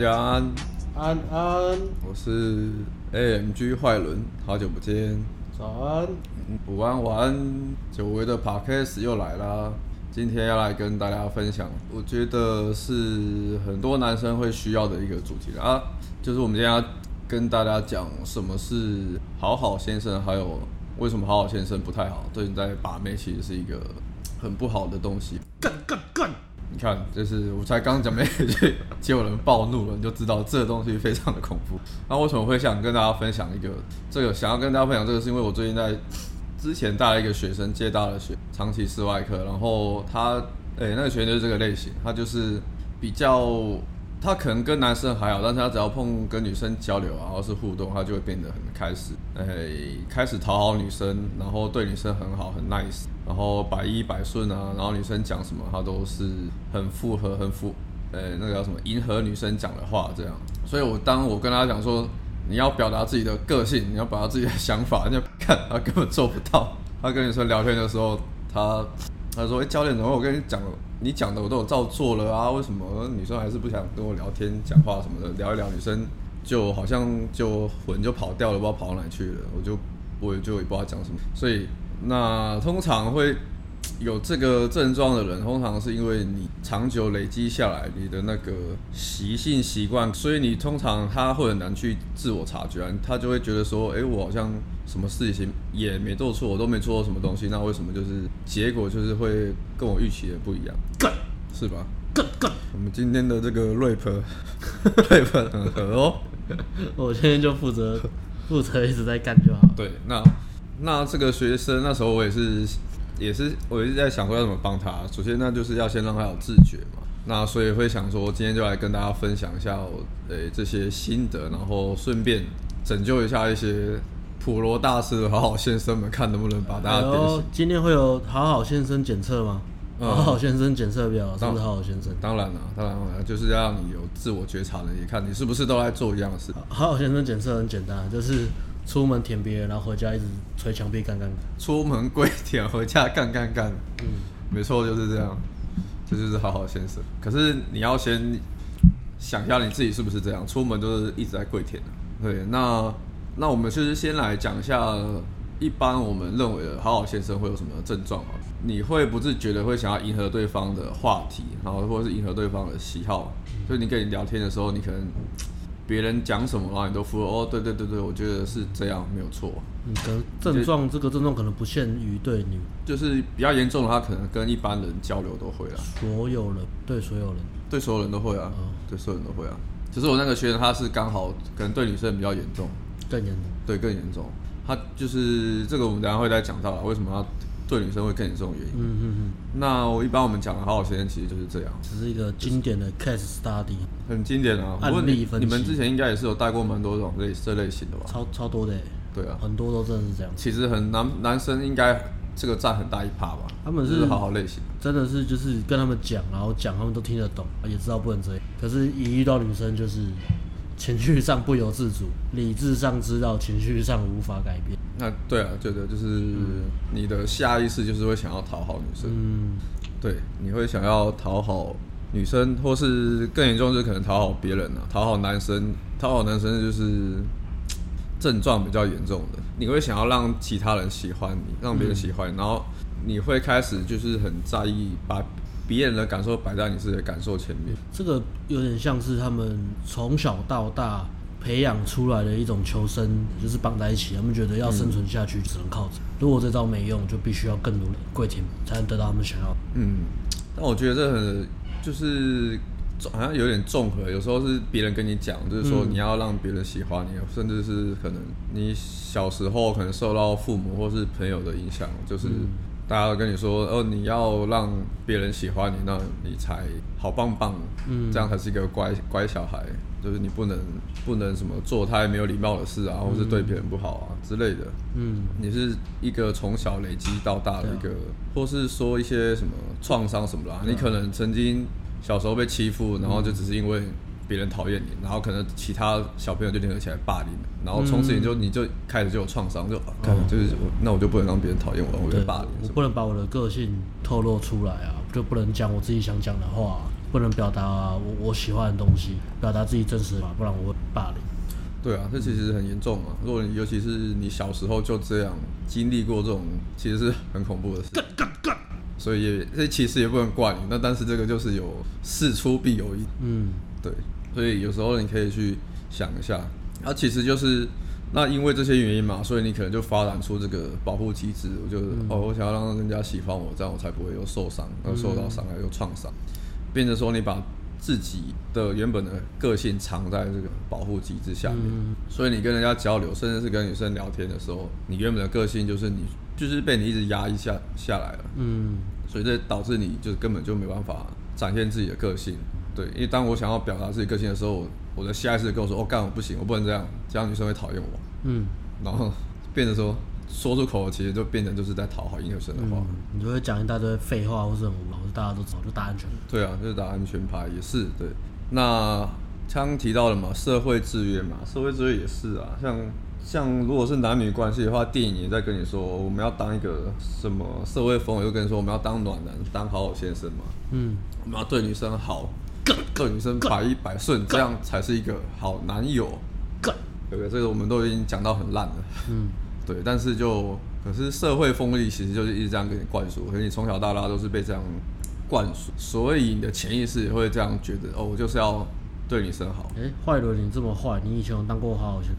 [0.00, 0.50] 家安
[0.96, 1.78] 安安，
[2.08, 2.70] 我是
[3.12, 5.22] AMG 坏轮，好久不见。
[5.58, 6.08] 早安，
[6.66, 9.70] 午安晚安，久违的 Podcast 又来啦。
[10.10, 15.82] 今天要来跟大家分享，我觉得是很多男生会需要的一个主题啊，
[16.22, 16.82] 就是我们今天要
[17.28, 20.60] 跟大家讲什么是好好先生，还有
[20.98, 23.78] 为什么好好先生不太好，最近在把妹其实是一个
[24.40, 25.38] 很不好的东西。
[25.60, 26.30] 干干干！
[26.72, 28.24] 你看，就是我才刚讲没，
[29.00, 31.78] 就有人暴怒了，你就知道这个东西非常的恐怖。
[32.08, 33.68] 那为什么会想跟大家分享一个
[34.10, 34.32] 这个？
[34.32, 35.94] 想要跟大家分享这个，是因为我最近在
[36.58, 40.42] 之前带了一个学生接到了学长期室外课，然后他
[40.78, 42.60] 诶、那个学生就是这个类型，他就是
[43.00, 43.78] 比较。
[44.20, 49.44] 他可能跟男生还好，但是他只要碰跟女生交流啊，或是互动，他就会变得很开始，哎，
[50.10, 56.28] 开始讨好女生，然后对女生很好，很 nice，然后百依百顺啊，然后女生讲什么，他都是
[56.70, 57.74] 很附和，很附，
[58.12, 60.34] 哎，那个叫什么，迎合女生讲的话这样。
[60.66, 62.06] 所以我当我跟他讲说，
[62.46, 66.76] 你要表达自己的个性，你要表达自己的想法，你要看他根本做不到。
[67.00, 68.20] 他跟女生聊天的时候，
[68.52, 68.84] 他
[69.34, 70.66] 他说，哎，教练，怎么我跟你讲了。
[71.02, 75.32] 你讲的我都有照做了啊，为什么女生还是不想跟我聊天、讲话什么的？
[75.38, 76.06] 聊一聊，女生
[76.44, 79.40] 就好像就魂就跑掉了，不知道跑到哪去了。
[79.56, 79.78] 我就
[80.20, 81.18] 我也就也不知道讲什么。
[81.34, 81.66] 所以
[82.04, 83.34] 那通常会
[84.00, 88.52] 有这个症状的人，通常是因为你长久累积下来你的那个
[88.92, 94.50] 习性习惯，所以你通常他会很难去自我察觉，他就会觉得说，哎，我好像。
[94.86, 100.74] 什么事情也没做错，我都没做错什么东西，那为什么就是结果就是会跟我预期的不一样？
[100.98, 101.12] 干
[101.54, 101.86] 是吧？
[102.12, 106.14] 干干，我们今天的这个 rap，rap 很合哦。
[106.96, 108.00] 我今天就负责
[108.48, 109.60] 负责一直在干就好。
[109.76, 110.20] 对，那
[110.80, 112.66] 那这个学生那时候我也是
[113.20, 115.06] 也是我一直在想说要怎么帮他。
[115.12, 117.02] 首先那就是要先让他有自觉嘛。
[117.26, 120.02] 那所以会想说今天就来跟大家分享一下我
[120.34, 122.42] 诶这些心得，然后顺便
[122.84, 124.00] 拯救一下一些。
[124.42, 127.42] 普罗大师的好好先生们，看能不能把大家点醒。
[127.52, 129.60] 今天会有好好先生检测吗？
[130.00, 132.10] 嗯、好好先生检测表是不是好好先生？
[132.22, 136.54] 当然了，当然了，就是要让你有自我觉察能力看你是不是都在做一样的事。
[136.70, 138.46] 好好先生检测很简单，就是
[138.86, 140.24] 出门舔别人，然后回家一直
[140.56, 141.38] 捶墙壁干干干。
[141.58, 143.72] 出门跪舔，回家干干干。
[144.00, 144.06] 嗯，
[144.50, 145.36] 没错，就是这样，
[146.08, 147.02] 这就是好好先生。
[147.20, 148.40] 可是你要先
[149.18, 151.88] 想一下你自己是不是这样，出门都是一直在跪舔的。
[152.32, 152.92] 对，那。
[153.36, 154.92] 那我们就是先来讲一下，
[155.60, 158.34] 一般我们认为的好好先生会有什么症状啊？
[158.64, 163.32] 你会不自觉的会想要迎合对方的话题，然后或者是迎合对方的喜好，
[163.68, 165.00] 所以你跟你聊天的时候，你可能
[165.90, 169.52] 别人讲什么，然后你都附和哦，对对对对，我觉得是这样，没有错。
[169.84, 175.76] 你的症状，这个症状可能不限于对你，就是比较严重的他，可能跟一般人交流都会啊。
[175.98, 177.36] 所有人，对所有人，
[177.68, 178.52] 对所有人都会啊，
[178.88, 179.56] 对所有人都会啊。
[179.90, 182.68] 只是我那个学生，他是刚好可能对女生比较严重。
[183.10, 184.30] 更严重，对，更严重。
[184.64, 187.26] 他就是这个，我们等下会再讲到了，为什么他
[187.70, 188.74] 对女生会更严重的原因。
[188.76, 189.30] 嗯嗯嗯。
[189.54, 193.76] 那我一般我们讲的好好先生其实就是这样，只是一个经典的 case study，
[194.08, 194.76] 很经典啊。
[194.82, 195.46] 案例分析。
[195.46, 198.04] 你们之前应该也是有带过蛮多这种类这类型的吧？
[198.08, 198.74] 超超多的。
[199.14, 200.32] 对啊，很多都真的是这样。
[200.34, 201.96] 其实很男男生应该
[202.34, 203.46] 这个占很大一趴吧？
[203.64, 208.40] 他们是好好类型，真的是就是跟他们讲，然后讲他们都听得懂，也知道不能这样。
[208.60, 210.00] 可是，一遇到女生就是。
[210.80, 214.78] 情绪上不由自主，理智上知道，情绪上无法改变。
[214.96, 216.06] 那对啊，觉得就是
[216.94, 219.10] 你的下意识就是会想要讨好女生。
[219.12, 219.58] 嗯，
[220.00, 221.76] 对，你会想要讨好
[222.14, 227.22] 女生，或是更严重就是可能讨好别人啊，讨好男生，讨好男生就是
[228.18, 229.38] 症状比较严重的。
[229.58, 232.64] 你会想要让其他人喜欢你，让别人喜欢，嗯，然后
[233.04, 235.22] 你会开始就是很在意把。
[235.70, 241.06] 别人的感受摆在你自己的感受前面，这个有点像是他们从小到大
[241.40, 243.08] 培养出来的一种求生，
[243.40, 244.16] 就是绑在一起。
[244.16, 246.00] 他们觉得要生存下去，只能靠着。
[246.18, 249.56] 如果这招没用，就必须要更努力跪舔，才能得到他们想要。
[249.74, 249.98] 嗯，
[250.56, 251.46] 但我觉得这很
[251.80, 252.58] 就是
[253.12, 254.10] 好像有点综合。
[254.10, 258.20] 有时候是别人跟你讲，就是说你要让别人喜欢你，甚至是可能
[258.52, 262.26] 你小时候可能受到父母或是朋友的影响，就是。
[262.90, 264.68] 大家都跟你说哦，你要让
[265.06, 266.64] 别人喜欢你，那你才
[266.98, 267.54] 好棒棒，
[267.88, 269.64] 嗯，这样才是一个乖乖小孩。
[270.02, 270.58] 就是你不能
[271.06, 274.66] 不能什么做太没有礼貌的事啊，或是对别人不好啊之类的。
[274.96, 277.90] 嗯，你是一个从小累积到大的一个，
[278.34, 281.64] 或是说一些什么创伤什么啦，你可能曾经
[282.02, 283.80] 小时候被欺负，然后就只是因为。
[284.30, 287.30] 别人讨厌你，然后可能其他小朋友就联合起来霸凌，
[287.66, 292.48] 然后从此你就你就开始就有创伤，就可能就是我，那我就不能让别人讨厌我，我就霸凌。
[292.62, 293.74] 我不能把我的个性
[294.04, 301.16] 透露出来啊，就不能讲我自己想讲的话，不能表达我我喜欢的东西，表达自己真实的话，不然我会霸凌。
[301.82, 303.16] 对啊，这其实很严重啊。
[303.24, 305.32] 如果你尤其是你小时候就这样
[305.66, 306.42] 经历过这种，
[306.76, 307.88] 其实是很恐怖的事。
[307.92, 308.56] 干干干！
[308.96, 311.64] 所以也这其实也不能怪你，那但是这个就是有
[312.04, 313.04] 事出必有因。
[313.20, 313.48] 嗯，
[313.82, 313.90] 对。
[314.34, 315.56] 所以有时候你可以去
[315.90, 316.40] 想一下，
[316.84, 317.66] 啊，其实就是
[318.12, 321.48] 那因为这些原因嘛，所以你可能就发展出这个保护机制。
[321.64, 326.12] 我就、嗯、哦，我想要让人家喜欢我，这样我才不会又受伤，又受到伤害又创伤，
[326.72, 327.42] 变成说你把。
[327.82, 336.00] 自己的原本的个性藏在这个保护机制下面，嗯，所以你跟人家交流，甚至是跟女生聊天的时候，你原本的个性就是你
[336.36, 338.74] 就是被你一直压抑下下来了，嗯，
[339.08, 342.34] 所以这导致你就根本就没办法展现自己的个性，
[342.74, 344.64] 对，因为当我想要表达自己个性的时候，
[344.94, 348.44] 我的下意识跟我说，哦，干我不行，我不能这样，这样女生会讨厌我，嗯，
[348.84, 349.12] 然后
[349.54, 349.94] 变得说。
[350.32, 356.14] 说出口，其实就变成就是在讨好婴儿生的话，嗯，你就会讲一大堆废话，或是很无聊，大家都知道，就打安全牌。
[356.30, 358.06] 对啊，就是打安全牌也是对。
[358.50, 359.04] 那
[359.52, 362.56] 刚提到了嘛，社会制约嘛，社会制约也是啊。
[362.62, 362.78] 像
[363.20, 370.44] 像如果是男女关系的话，电影也在跟你说，我们要当一个什么社会风，又跟你说我们要当暖男，当好好先生嘛。
[370.70, 372.30] 嗯，我们要对女生好，
[372.94, 376.18] 对女生百依百顺，这样才是一个好男友。
[377.10, 377.28] 对不对？
[377.28, 378.76] 这个我们都已经讲到很烂了。
[379.08, 379.28] 嗯。
[379.66, 384.62] 对，但是就可是社会风气其实就是一直这样给你灌输，可是你从小到大都是被这样
[385.28, 388.66] 灌输，所以你的潜意识也会这样觉得哦，我就是要
[389.08, 389.70] 对女生好。
[389.76, 392.12] 哎，坏人，你这么坏，你以前有当过好好先？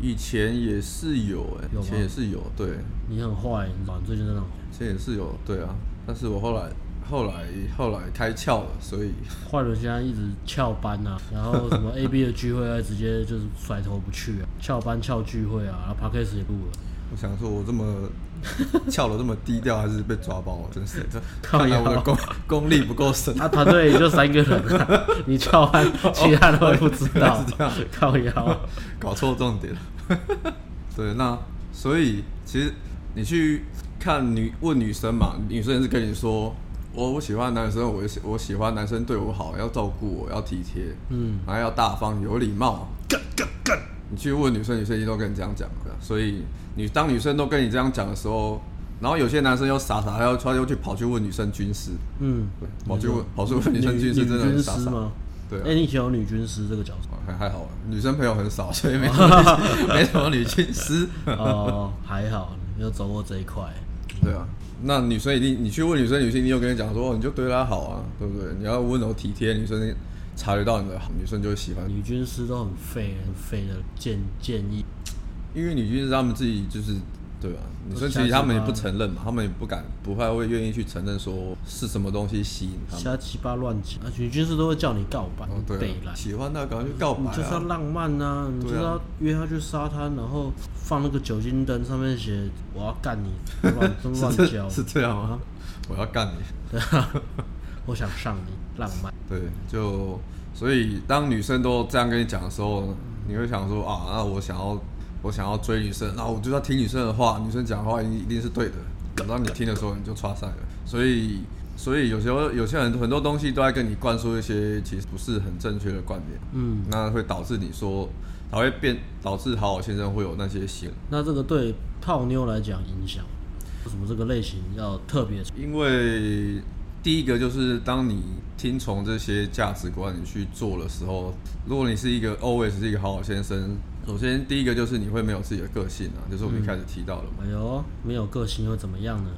[0.00, 2.68] 以前也是有，哎，以前也是有，对。
[3.08, 4.56] 你很坏，你知道，你最近真的很坏。
[4.72, 5.74] 以前也是有，对啊，
[6.06, 6.70] 但是我后来
[7.10, 7.34] 后来
[7.76, 9.12] 后来开窍了，所以
[9.50, 16.78] 坏人现在一直翘班啊，然后什么 A B 的聚会啊，直接就是甩头不去啊，翘班翘聚会啊，然后 Podcast 也录了。
[17.12, 17.84] 我想说，我这么
[18.88, 21.20] 翘的这么低调，还是被抓包了， 真是这。
[21.42, 22.16] 看来我的功
[22.46, 23.34] 功力不够深。
[23.34, 25.84] 他团队也就三个人，啊，你翘班，
[26.14, 27.44] 其他都不知道。
[27.44, 28.60] 是这样，靠腰，
[29.00, 30.54] 搞错重点了。
[30.94, 31.36] 对，那
[31.72, 32.72] 所以其实
[33.14, 33.64] 你去
[33.98, 36.54] 看女问女生嘛，女生也是跟你说，
[36.92, 42.88] 我我喜欢男生，我喜我喜欢男生对我好，要照顾我，要体贴，嗯，还要大方有礼貌。
[43.08, 43.78] 干干干！
[44.10, 45.90] 你去问女生，女生一定都跟你这样讲的。
[46.00, 46.42] 所以
[46.74, 48.60] 你当女生都跟你这样讲的时候，
[49.00, 55.12] 然后有些男生又傻傻，要他又去跑去问女生军师，嗯，对，跑去问跑去问女生军师，真的很傻傻吗？
[55.48, 57.08] 对、啊，哎、欸，你以前有女军师这个角色？
[57.24, 61.08] 还还好，女生朋友很少，所以没 什么没什么女军师。
[61.26, 63.62] 哦，还好，你有走过这一块。
[64.22, 64.46] 对啊，
[64.82, 68.48] 那女生一定，你去问女生，女生一定又跟你讲说，你就对她好啊，对不对？
[68.58, 69.94] 你要温柔体贴，女生
[70.36, 71.86] 察觉到你的好，女生就会喜欢。
[71.88, 74.84] 女军师都很废，很废的建建议。
[75.54, 76.94] 因为女军师他们自己就是，
[77.40, 77.60] 对吧？
[77.88, 83.02] 女生其实他们也不承认嘛，他们也不敢，不太会愿意去承认说是什么东西吸引他们。
[83.02, 93.32] 瞎七八乱讲，女军是都会叫你告白，哦、对、啊，喜欢他赶快去告白、啊，就是要浪漫呐、啊，你就要约他去沙滩，然后放那个酒精灯，上面写我要干你，
[93.70, 95.38] 乱乱叫，是这样吗？
[95.88, 96.32] 我要干你，
[96.70, 97.08] 对啊，
[97.86, 99.12] 我想上你，浪漫。
[99.26, 100.20] 对，就
[100.52, 102.94] 所以当女生都这样跟你讲的时候，
[103.26, 104.78] 你会想说啊，那我想要。
[105.22, 107.40] 我想要追女生，那我就要听女生的话。
[107.44, 108.76] 女生讲的话一定是对的。
[109.14, 110.56] 等到你听的时候，你就挫赛了。
[110.86, 111.40] 所以，
[111.76, 116.40] 所以有时候有些人很多东西都在跟你灌输一些其实不是很正确的观点。
[116.52, 118.08] 嗯，那会导致你说，
[118.50, 120.90] 它会变，导致好好先生会有那些行。
[121.10, 123.22] 那这个对泡妞来讲影响，
[123.84, 125.42] 为什么这个类型要特别？
[125.54, 126.62] 因为
[127.02, 128.22] 第一个就是当你
[128.56, 131.34] 听从这些价值观你去做的时候，
[131.66, 133.76] 如果你是一个 always 是一个好好先生。
[134.06, 137.44] 首先，第一个就是你会没有自己的个性啊，就是我们一开始提到了嘛。
[137.44, 139.30] 嗯、哎呦，没有个性又怎么样呢？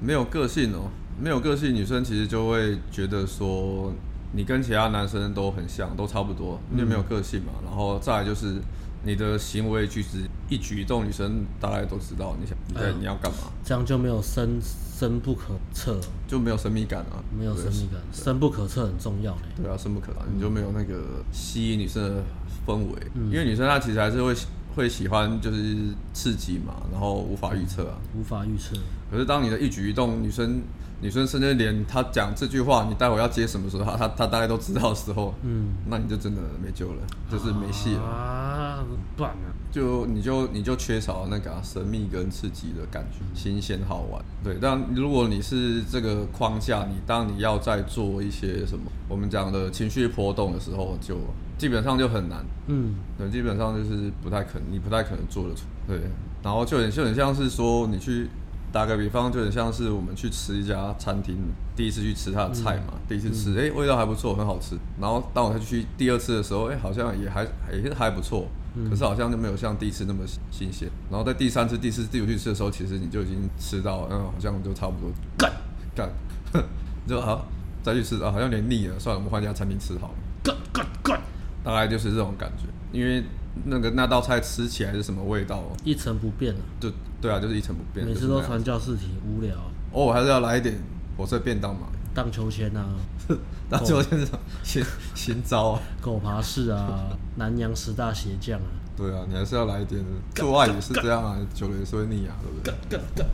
[0.00, 0.88] 没有个性哦，
[1.20, 3.92] 没有个性，女生其实就会觉得说，
[4.32, 7.52] 你跟其他男生都很像，都差不多，因为没有个性嘛。
[7.64, 8.62] 然后再来就是
[9.02, 19.36] 你的行为举止、一举一动，女生大概都知道你想你在、哎、你要干嘛，这样就没有深深不可测，就没有神秘感啊，没有神秘感，深不可测很重要。
[19.56, 22.22] 对啊，深不可测，你就没有那个吸引女生的。
[22.68, 22.94] 氛围，
[23.30, 24.34] 因为女生她其实还是会
[24.76, 25.76] 会喜欢就是
[26.12, 28.76] 刺激嘛，然后无法预测啊，无法预测。
[29.10, 30.60] 可是当你的一举一动，女生
[31.00, 38.02] 女生甚至连她讲这句话，你待会要接什么时候，她她她大概都知道的时候，嗯，那你就真的没救了，就是没戏了。
[38.02, 38.84] 啊，
[39.16, 39.54] 断了。
[39.70, 44.22] 就你就你就缺少那个、啊、神秘跟刺激的感觉，新鲜好玩。
[44.42, 51.18] 对，但如果你是这个框架，你当你要在做一些什么，我们讲的情绪波动的时候，就
[51.58, 52.42] 基本上就很难。
[52.68, 55.62] 嗯，对，基本上就是不太可能，你不太可能做得出。
[55.86, 55.98] 对，
[56.42, 58.28] 然后就很就很像是说，你去
[58.70, 61.36] 打个比方，就很像是我们去吃一家餐厅，
[61.74, 64.76] 第一次去吃它的菜嘛，嗯、第一次吃，哎、味道还不错，很好吃。
[65.00, 68.46] 然后当我再去第二次的时候，哎、欸，好像也还也是还不错，
[68.76, 70.88] 嗯、可是好像就没有像第一次那么新鲜。
[71.10, 75.10] 然后在第三次、第四次、第五去吃的时候，其实你就已经吃到，嗯，好像就差不多。
[75.38, 75.50] 干
[75.94, 76.08] 干，
[77.08, 77.46] 就好
[77.82, 80.14] 再去吃啊，好像有点腻了，算了，我们换一家餐厅吃好了。
[80.42, 81.20] 干干干，
[81.68, 82.64] 大概就是这种感觉，
[82.98, 83.22] 因为。
[83.64, 85.64] 那个那道菜吃起来是什么味道？
[85.82, 86.88] 一成不变啊，就
[87.20, 88.06] 对啊，就是一成不变。
[88.06, 89.52] 每次都传教士题，无聊。
[89.90, 90.76] 哦，我还是要来一点
[91.16, 91.88] 火车便当嘛。
[92.14, 92.86] 荡秋千啊，
[93.68, 94.28] 荡秋千是
[94.62, 95.82] 新新招啊？
[96.00, 98.70] 狗爬式啊，南洋十大鞋匠啊。
[98.96, 100.00] 对啊，你还是要来一点。
[100.36, 103.26] 做爱也是这样啊，久了也是会腻啊，对不对？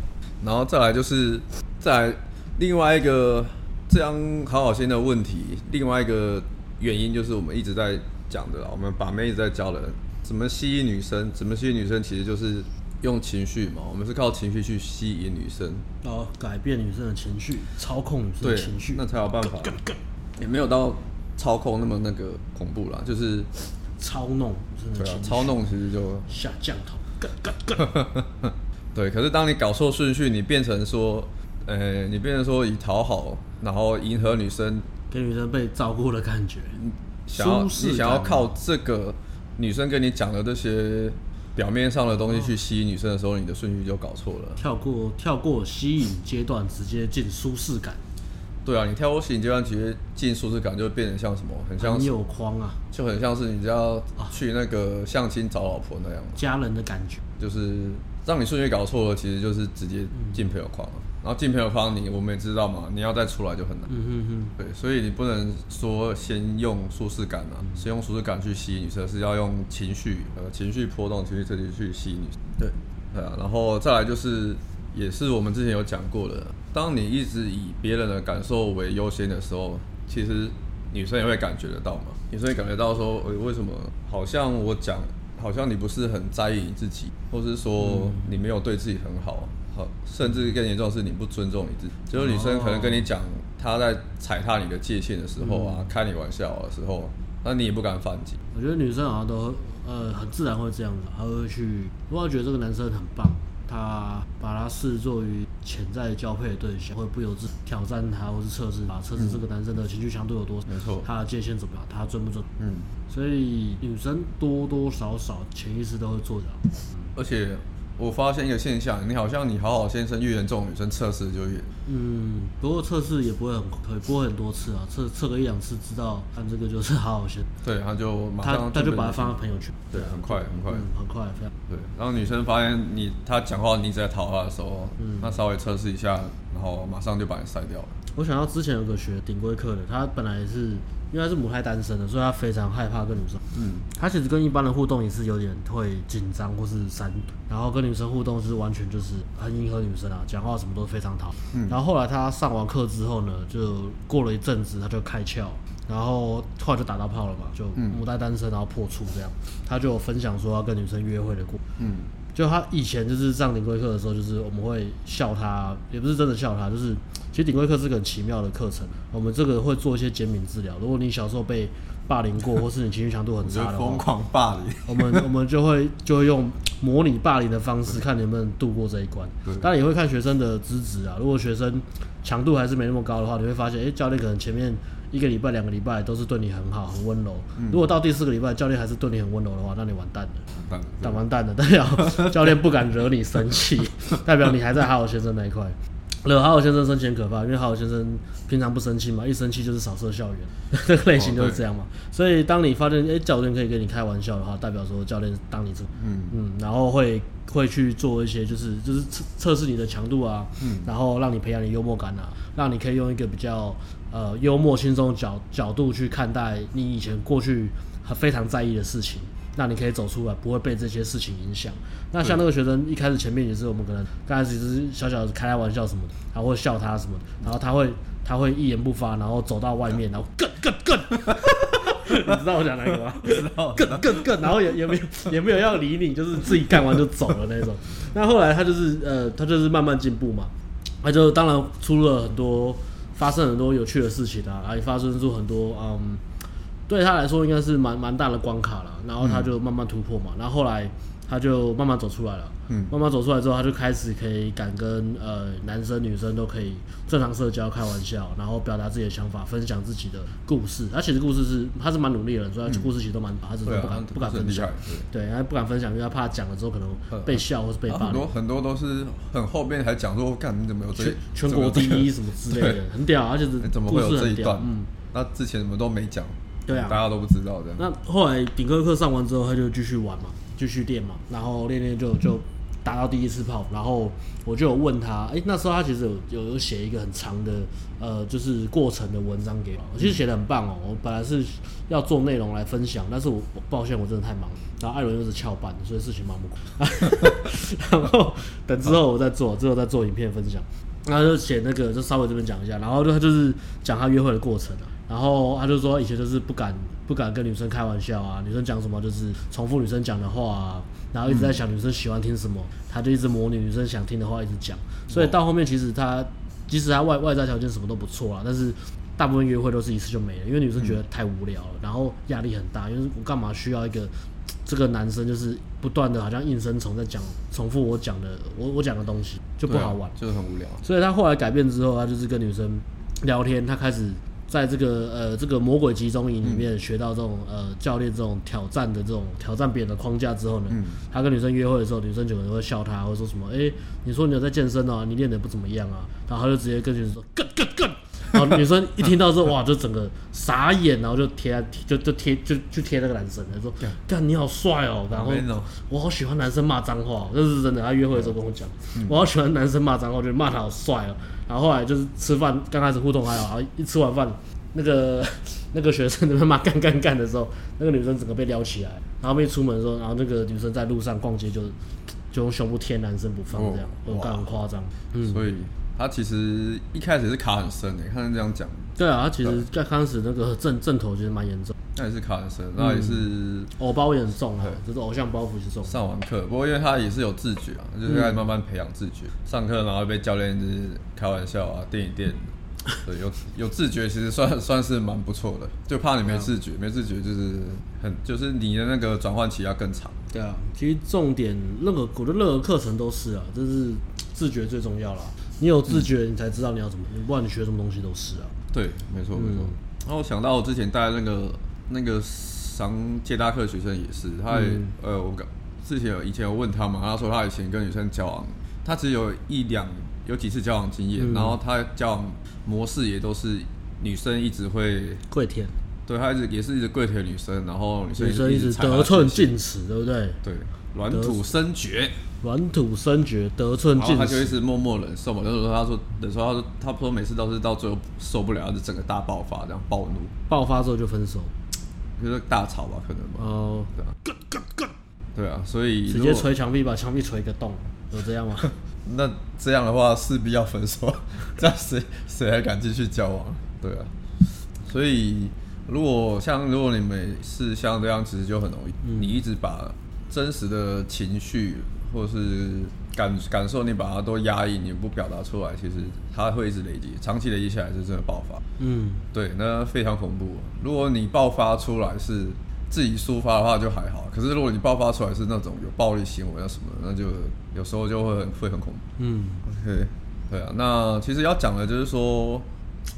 [0.43, 1.39] 然后再来就是
[1.79, 2.17] 再来
[2.59, 3.45] 另外一个
[3.91, 4.15] 这样
[4.47, 6.43] 好好先的问题，另外一个
[6.81, 7.99] 原因就是我们一直在
[8.29, 9.83] 讲的啦，我们把妹一直在教人。
[10.23, 11.31] 怎么吸引女生？
[11.33, 12.03] 怎么吸引女生？
[12.03, 12.63] 其实就是
[13.03, 13.83] 用情绪嘛。
[13.91, 15.73] 我们是靠情绪去吸引女生，
[16.05, 19.59] 哦，改变女生的情绪，操控女生的情绪，那才有办法。
[20.41, 20.95] 也没有到
[21.37, 23.45] 操控那么那个恐怖啦，就是
[23.99, 24.55] 操弄。
[24.97, 26.97] 对啊，操弄其实就下降头。
[28.95, 31.27] 对，可是当你搞错顺序，你变成说，
[31.65, 36.61] 呃，你变成说以讨好，然后迎合女生，给女生被照顾的感觉，
[37.27, 39.15] 想要你想要靠这个。
[39.57, 41.09] 女生跟你讲的这些
[41.55, 44.49] 表面上的东西去吸引女生的时候，你的顺序就搞错了。
[44.57, 47.95] 跳过跳过吸引阶段，直接进舒适感。
[48.65, 51.55] 对啊，你跳过吸引阶段，直接进舒适感，就变成像什么？
[51.71, 54.03] 很像你有框啊，就很像是你要
[54.33, 56.21] 去那个相亲找老婆那样。
[56.35, 57.93] 家人的感觉，就是
[58.27, 60.95] 让你顺序搞错了，其实就是直接进朋友框了。
[61.25, 63.89] 然后进朋友框，你我们也知道嘛，你要再出来就很难。
[63.89, 64.47] 嗯哼哼。
[64.59, 72.39] 对，所以你不能说先用舒适感啊，先用舒适感去吸引女生，是要用情绪呃情绪波动、情绪刺激去吸引女生。
[72.59, 72.71] 对，
[73.15, 73.33] 对啊。
[73.39, 74.55] 然后再来就是，
[74.95, 80.51] 也是我们之前有讲过的，当你一直以别人的感受为优先的时候，其实
[80.93, 82.13] 女生也会感觉得到嘛。
[82.31, 83.73] 女生也感觉到说，诶，为什么
[84.11, 84.99] 好像我讲，
[85.41, 89.49] 好像你不是很在意你自己，或是说你没有对自己很好。
[89.77, 91.93] 好，甚至更严重的是你不尊重你自己。
[92.07, 93.21] 就是女生可能跟你讲，
[93.59, 97.11] 她在踩踏你的界限的时候啊，开你玩笑的时候，
[97.45, 98.37] 那你也不敢反击。
[98.55, 99.53] 我觉得女生好像都
[99.85, 103.29] 呃很自然会这样子，她会去，如果觉得这个男生很棒，
[103.67, 112.45] 她把他视作于潜在交配的对象，会不由自挑战他，或是测试他，测试这个男生的情绪强度有多少，没错，他的界限怎么样，他尊不尊？
[112.61, 112.75] 嗯，
[113.09, 116.77] 所以女生多多少少潜意识都会做这样，
[117.17, 117.57] 而且。
[117.97, 121.61] 我发现一个现象，你好像你好好先生越严重，女生测试就越……
[121.87, 127.43] 嗯，不过测试也不会很可以，不会很多次啊，测测个一两次，知道看这个就是好好先。
[127.65, 131.79] 对，他就马上他他就把它放到朋友圈，对，很快很快，嗯，很快非常对。
[131.97, 136.21] 然后女生发现你他讲话你一直在讨好的时候，嗯，那稍微测试一下，
[136.55, 137.89] 然后马上就把你筛掉了。
[138.17, 140.77] 我想到之前有个学顶规课的，他本来是。
[141.13, 143.39] 因为他是母胎单身的，所以他非常害怕跟女生。
[143.57, 147.13] 嗯，他其实跟一般人互动也是有点会紧张或是闪，
[147.49, 151.33] 然后跟女生互动是完全就是很迎合女生啊，讲话什么都非常讨。
[151.55, 155.47] 嗯，然后后来他上完课之后呢，就过了一阵子他就开窍，
[155.89, 157.65] 然后后来就打到炮了嘛，就
[157.99, 159.31] 母胎单身然后破处这样，
[159.67, 161.59] 他就有分享说要跟女生约会的过。
[161.79, 161.97] 嗯。
[162.35, 166.93] 就他以前就是上顶规课的时候，就是我们会笑他，也不是真的笑他，就是
[167.31, 168.85] 其实顶规课是个很奇妙的课程。
[169.13, 170.75] 我们这个会做一些减敏治疗。
[170.81, 171.69] 如果你小时候被
[172.07, 179.29] 霸凌过，或是你情绪强度很差的话，疯狂霸凌，我们我们就会就会用模拟霸凌的方式，看能不能度过这一关。
[179.61, 181.17] 当然也会看学生的资质啊。
[181.19, 181.81] 如果学生
[182.23, 184.75] 强度还是没那么高的话，你会发现，哎、欸，教练可能前面。
[185.13, 187.37] 一个礼拜、两个礼拜都是对你很好、很温柔。
[187.57, 190.31] 嗯、如果到第四个礼拜，教练还是对你很温柔的话，那你完蛋了，
[190.71, 191.87] 完蛋，完蛋了，代表
[192.31, 193.81] 教练不敢惹你生气，
[194.27, 195.65] 代表你还在好好先生那一块。
[196.25, 200.39] 惹好好先生生气很可怕，因为好好先生平常不生气嘛，一生气就是扫射校园，
[200.87, 201.85] 这个类型就是这样嘛。
[201.85, 207.21] 哦、所以当你发现哎、欸、教练可以跟你开玩笑的话，代表说教练当你这嗯嗯，然后会
[207.53, 213.75] 会去做一些就是就是测测试你的强度啊，嗯，然后让你培养你幽默感啊，让你可以用一个比较。
[214.17, 217.69] 呃，幽默轻松角角度去看待你以前过去
[218.05, 219.21] 很非常在意的事情，
[219.57, 221.73] 那你可以走出来，不会被这些事情影响。
[222.13, 227.93] 那像那个学生一开始前面也是，我们可能刚开始只是小小的开开玩笑什么的，然后会笑他什么的，然后他会
[228.25, 230.99] 他会一言不发，然后走到外面，然后更更更，
[232.09, 233.15] 你知道我讲哪个吗？
[233.25, 237.75] 知道，更更更，然后也也没有也没有要理你，就是自己干完就走了那种。
[238.15, 240.45] 那后来他就是呃，他就是慢慢进步嘛，
[241.03, 242.75] 他就当然出了很多。
[243.17, 246.17] 发生很多有趣的事情啊，然后也发生出很多嗯，
[246.89, 248.93] 对他来说应该是蛮蛮大的关卡了。
[249.07, 250.33] 然后他就慢慢突破嘛。
[250.39, 250.91] 然后后来
[251.29, 252.51] 他就慢慢走出来了。
[252.69, 256.73] 嗯，慢慢走出来之后，他就开始可以敢跟呃男生女生都可以
[257.07, 260.87] 正常社交、开玩笑，然后表达自己的想法，分享自己的故事。
[260.91, 264.67] 他其实故事是他是蛮努力的，所以他故事其实都蛮好，他只是不敢、嗯、不敢分享。
[265.13, 266.89] 对，他不敢分享，因为他怕讲了之后可能
[267.27, 267.99] 被笑或是被骂。
[267.99, 274.59] 很多很多都是很后边还讲说，干你怎么有这全全国第一 什么之类的，很屌，而且是怎么会有这一段？
[274.65, 276.25] 嗯，那之前什么都没讲，
[276.67, 277.75] 对啊，大家都不知道的。
[277.79, 280.25] 那后来顶哥课上完之后，他就继续玩嘛，
[280.57, 282.39] 继续练嘛，然后练练就就。
[282.85, 284.13] 打到第一次炮，然后
[284.45, 287.51] 我就有问他，哎、欸，那时候他其实有有有写一个很长的，
[287.99, 290.77] 呃，就是过程的文章给我，其实写的很棒哦。
[290.87, 291.43] 我本来是
[291.89, 293.41] 要做内容来分享，但是我
[293.71, 294.57] 抱歉，我真的太忙了。
[294.83, 296.59] 然后艾伦又是翘班，所以事情忙不过。
[297.91, 298.35] 然后
[298.67, 300.63] 等之后我再做，之后再做影片分享。
[301.07, 303.51] 然后就写那个，就稍微这边讲一下，然后就他就是
[303.83, 304.77] 讲他约会的过程。
[305.09, 306.75] 然后他就说以前就是不敢
[307.07, 310.83] 不敢跟女生开玩笑啊，女生讲什么就是重复女生讲的话啊。
[311.13, 316.25] 然后一直在想女生喜欢听什么，他就一直模拟女生想听的话一直讲，所以到后面其实他
[316.67, 318.73] 即使他外外在条件什么都不错啊，但是
[319.17, 324.09] 大部分约会都是一次就没了，因为女生觉得太无聊了，然后压力很大，因为我干嘛需要一个
[324.65, 330.67] 这个男生就是不断的好像应声虫在讲重复我讲的我我讲的东西就不好玩，就是很无聊。
[330.83, 332.69] 所以他后来改变之后，他就是跟女生
[333.23, 334.11] 聊天，他开始。
[334.47, 343.75] 在这个呃这个魔鬼集中营里面学到这种呃教练这种挑战的这种挑战别人的框架之后呢，嗯、他跟女生约会的时候，女生就可能会笑他，或者说什么，哎、欸，
[344.05, 347.91] 你说你有在健身哦、啊，你练得不怎么样啊，然后他就直接跟女生说，干干干，
[348.35, 353.73] 然后女生一听到之后，哇，就整个傻眼，然后就贴就就贴就就贴那个男生，他说，
[354.09, 355.33] 干你好帅哦，然后
[355.89, 361.15] 我好喜欢男生骂脏话，这是真的，他约会的时候跟我讲，嗯、我好喜欢男生骂脏话，我觉得骂他好帅哦。
[361.47, 364.29] 然后后来就是吃饭，刚开始互动还好，一吃完饭，
[364.73, 365.25] 那个
[365.73, 367.49] 那个学生在那骂干干干的时候，
[367.79, 368.91] 那个女生整个被撩起来，
[369.23, 371.63] 然后没出门的时候，然后那个女生在路上逛街就
[372.33, 374.83] 就用胸部贴男生不放这样，我感觉很夸张。
[375.13, 375.55] 嗯，所以
[375.97, 378.69] 他其实一开始是卡很深的，看他这样讲。
[378.97, 381.75] 对啊，他其实在开始那个阵阵头其实蛮严重。
[381.97, 385.85] 那也是卡很深，那也是偶包也很重啊，就是偶像包袱是重。
[385.85, 389.27] 上完课，不过因为他也是有自觉啊，就是在慢慢培养自觉。
[389.45, 392.33] 上课然后被教练就是开玩笑啊，垫一垫。
[393.07, 395.67] 对，有有自觉，其实算算是蛮不错的。
[395.87, 397.59] 就怕你没自觉，没自觉就是
[398.03, 400.11] 很就是你的那个转换期要更长。
[400.31, 403.91] 对啊，其实重点任何我觉得任何课程都是啊，就是
[404.35, 405.23] 自觉最重要啦。
[405.61, 408.47] 你有自觉，你才知道你要怎么，不管你学什么东西都是啊。
[408.73, 409.65] 对，没错没错。
[410.07, 411.53] 然后我想到我之前带那个。
[411.91, 415.37] 那个上接大课的学生也是，他也、嗯、呃，我
[415.87, 418.47] 之前有以前有问他嘛，他说他以前跟女生交往，
[418.83, 419.87] 他只有一两
[420.27, 422.33] 有几次交往经验，嗯、然后他交往
[422.65, 423.59] 模式也都是
[424.03, 425.67] 女生一直会跪舔，
[426.07, 430.33] 对，他一直也是一直跪舔女生，然后女生一直，一直得寸进尺，对不对？
[430.43, 430.55] 对，
[430.97, 432.11] 软土深掘，
[432.45, 435.41] 软土生绝，得寸进尺，他就一直默默忍受嘛。
[435.43, 441.41] 那时候他说，忍受他说，他说每次都是到最后受不了，就整个大爆发，这样暴怒，爆发之后就分手。
[442.23, 443.41] 就是大吵吧，可能吧。
[443.41, 444.91] 哦，对啊，
[445.35, 447.73] 对啊，所以直接捶墙壁，把墙壁捶个洞，
[448.13, 448.55] 有这样吗？
[449.17, 449.29] 那
[449.59, 451.13] 这样的话势必要分手，
[451.59, 453.45] 这样谁谁还敢继续交往？
[453.83, 454.05] 对啊，
[454.91, 455.49] 所以
[455.89, 459.93] 如果像如果你每次像这样，其实就很容易，嗯、你一直把
[460.31, 461.79] 真实的情绪
[462.15, 462.81] 或是。
[463.17, 465.99] 感感受，你把它都压抑，你不表达出来，其实
[466.35, 468.61] 它会一直累积，长期累积下来是真的爆发。
[468.81, 470.57] 嗯，对，那非常恐怖。
[470.83, 472.49] 如果你爆发出来是
[472.91, 477.27] 自己抒发的话就还好，可是如果你爆发出来是那种有暴力行为啊什么的，那就
[477.77, 478.99] 有时候就会很会很恐怖。
[479.19, 480.07] 嗯，OK，
[480.51, 480.73] 对啊。
[480.75, 482.61] 那其实要讲的就是说，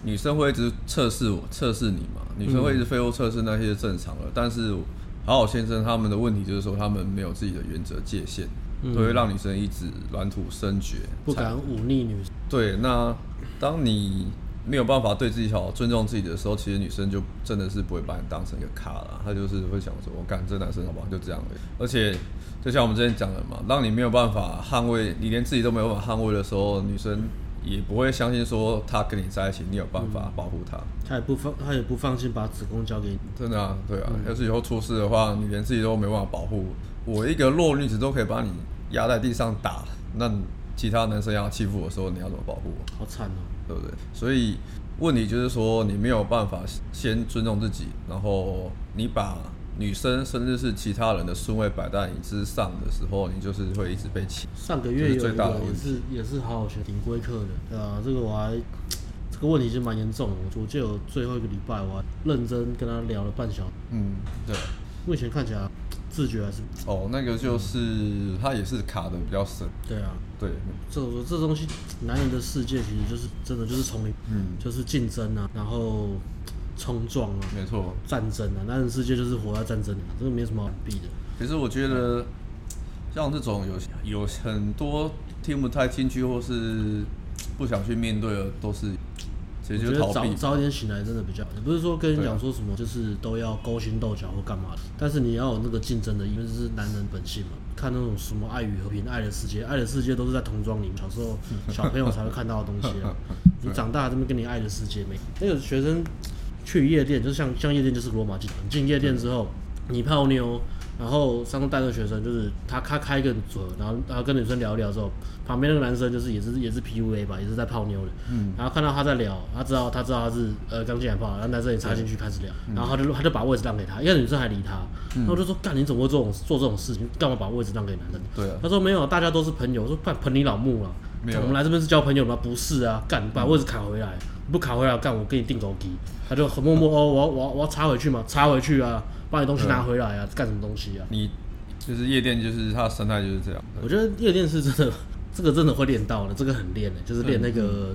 [0.04, 2.20] 女生会一直测试我，测试你嘛。
[2.36, 4.74] 女生会一直废物测试那些正常的，嗯、但是
[5.24, 8.46] 好好先生他们的问题就是说，他们没有自己的原则界限。
[8.94, 12.32] 都会让女生一直软土生绝，不敢忤逆女生。
[12.48, 13.14] 对，那
[13.58, 14.26] 当你
[14.66, 19.20] 没有办法对自己好、尊重自己的时候，其实女生就真的是不会把你当成一个咖了。
[19.24, 21.06] 她就是会想说：“我干这男生好不好？
[21.10, 22.16] 就这样而已。”而且，
[22.64, 27.22] 就像我们之前讲的嘛，当你没有办法捍卫，你连自己都没有办法捍卫的时候，女生
[27.64, 30.78] 也不会相信说他跟你在一起，你有办法保护她。
[31.08, 33.18] 她也不放，她也不放心把子宫交给你。
[33.38, 34.10] 真的啊，对啊。
[34.12, 36.66] 嗯、要是以后出事的话，你连自己都没办法保护。
[37.04, 38.50] 我一个弱女子都可以把你
[38.90, 39.84] 压在地上打，
[40.16, 40.30] 那
[40.76, 42.98] 其他男生要欺负我的时候，你要怎么保护我？
[42.98, 43.92] 好惨哦，对不对？
[44.12, 44.56] 所以
[44.98, 46.60] 问题就是说，你没有办法
[46.92, 49.38] 先尊重自己，然后你把
[49.78, 54.46] 女生甚至是其他人的顺位摆在你之上的时候，你就是会一直被欺。
[54.54, 58.52] 上个月有一个也是也是好好学顶规课的，对啊，这个我还
[59.30, 60.36] 这个问题其实蛮严重的。
[60.60, 63.72] 我记得有最后一个礼拜，我还认真跟他聊了半小时。
[63.90, 64.14] 嗯，
[64.46, 64.56] 对。
[65.06, 65.68] 目前看起来。
[66.16, 69.68] 自觉还是哦，那个就是他也是卡的比较深。
[69.86, 70.48] 对啊，对，
[70.90, 71.66] 这种这东西，
[72.06, 76.08] 男人的世界其实就是真的就是丛林，嗯，就是竞争啊，然后
[76.78, 81.04] 冲撞啊，没错，战争啊，男人世界就是活在战争里，这个没什么好避的。
[81.38, 82.24] 其实我觉得
[83.14, 85.10] 像这种有有很多
[85.42, 87.04] 听不太进去或是
[87.58, 88.86] 不想去面对的，都是。
[89.68, 97.50] 我觉得早早点醒来真的比较好，也不是说跟你讲说什么就是都要勾心斗角或干嘛的，但是你要有那个竞争的，因为这是男人本性嘛。
[97.74, 101.38] 看那种什么爱与和平、爱的世界、爱的世界都是在童装里，小时候
[101.70, 103.14] 小朋友才会看到的东西啊。
[103.60, 105.18] 你长大这边跟你爱的世界没？
[105.40, 106.02] 那个学生
[106.64, 108.78] 去夜店，就像像夜店就是罗马竞技。
[108.78, 109.48] 进夜店之后，
[109.88, 110.60] 你泡妞。
[110.98, 115.10] 然后上次带个学生，就是他他开一个组合，然后然后跟女生聊一聊之后，
[115.46, 118.08] 旁边那个男生就是也是也是 PUA 吧，也是在泡妞的。
[118.30, 118.52] 嗯。
[118.56, 124.72] 然后看到他在聊，他知道他知道他是呃刚进来泡，然后男生也插进去开始聊，然后他就他就把位置让给他，因为女生还理他。
[125.14, 127.08] 然后我就说干，你怎么会做这种做这种事情？
[127.18, 128.20] 干嘛把位置让给男生？
[128.34, 128.56] 对啊。
[128.62, 129.82] 他说没有，大家都是朋友。
[129.82, 130.90] 我说干捧你老木了。
[131.26, 132.38] 我们来这边是交朋友吗？
[132.40, 134.16] 不是啊，干把位置卡回来，
[134.52, 135.88] 不卡回来干我给你定狗机。
[136.28, 138.22] 他就很默默哦，我要我要我要插回去吗？
[138.28, 141.06] 插回去啊，把你东西拿回来啊，干什么东西啊？
[141.10, 141.30] 你。
[141.86, 143.62] 就是夜店，就是它的生态就是这样。
[143.80, 144.92] 我觉得夜店是真的，
[145.32, 147.94] 这个真的会练到的，这个很练的，就是练那个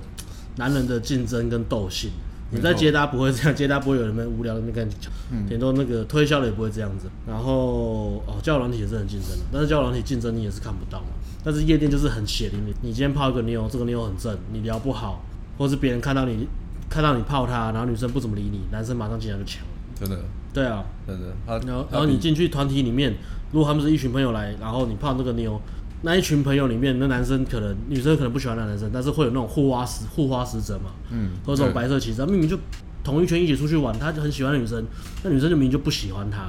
[0.56, 2.10] 男人的竞争跟斗性。
[2.50, 5.12] 你在接搭不会这样， 接搭不会有人们无聊的那跟你讲，
[5.46, 7.06] 顶多那个推销的也不会这样子。
[7.26, 11.08] 然后哦，交友软体也是很竞争的，但是交友软体竞争你也是看不到嘛。
[11.44, 15.22] 但是夜店就是很血淋淋，你今天泡一个妞，这个妞很正，你聊不好，
[15.58, 16.46] 或是别人看到你
[16.88, 19.62] 看到你泡她，然后女生不怎么理你，男生马上进来就抢。
[20.02, 20.24] 真的。
[20.52, 20.84] 对啊。
[21.06, 21.28] 真的。
[21.46, 23.14] 然后然后你进去团体里面。
[23.52, 25.60] 如果他们是一群朋友来，然后你泡那个妞，
[26.00, 32.56] 那一群朋友里面，那男生可能女生可能不喜欢那男生，但是会有那种护花使护花使者嘛，嗯，或者这种白色旗帜，明明就
[33.04, 34.82] 同一圈一起出去玩，他就很喜欢女生，
[35.22, 36.48] 那女生就明明就不喜欢他，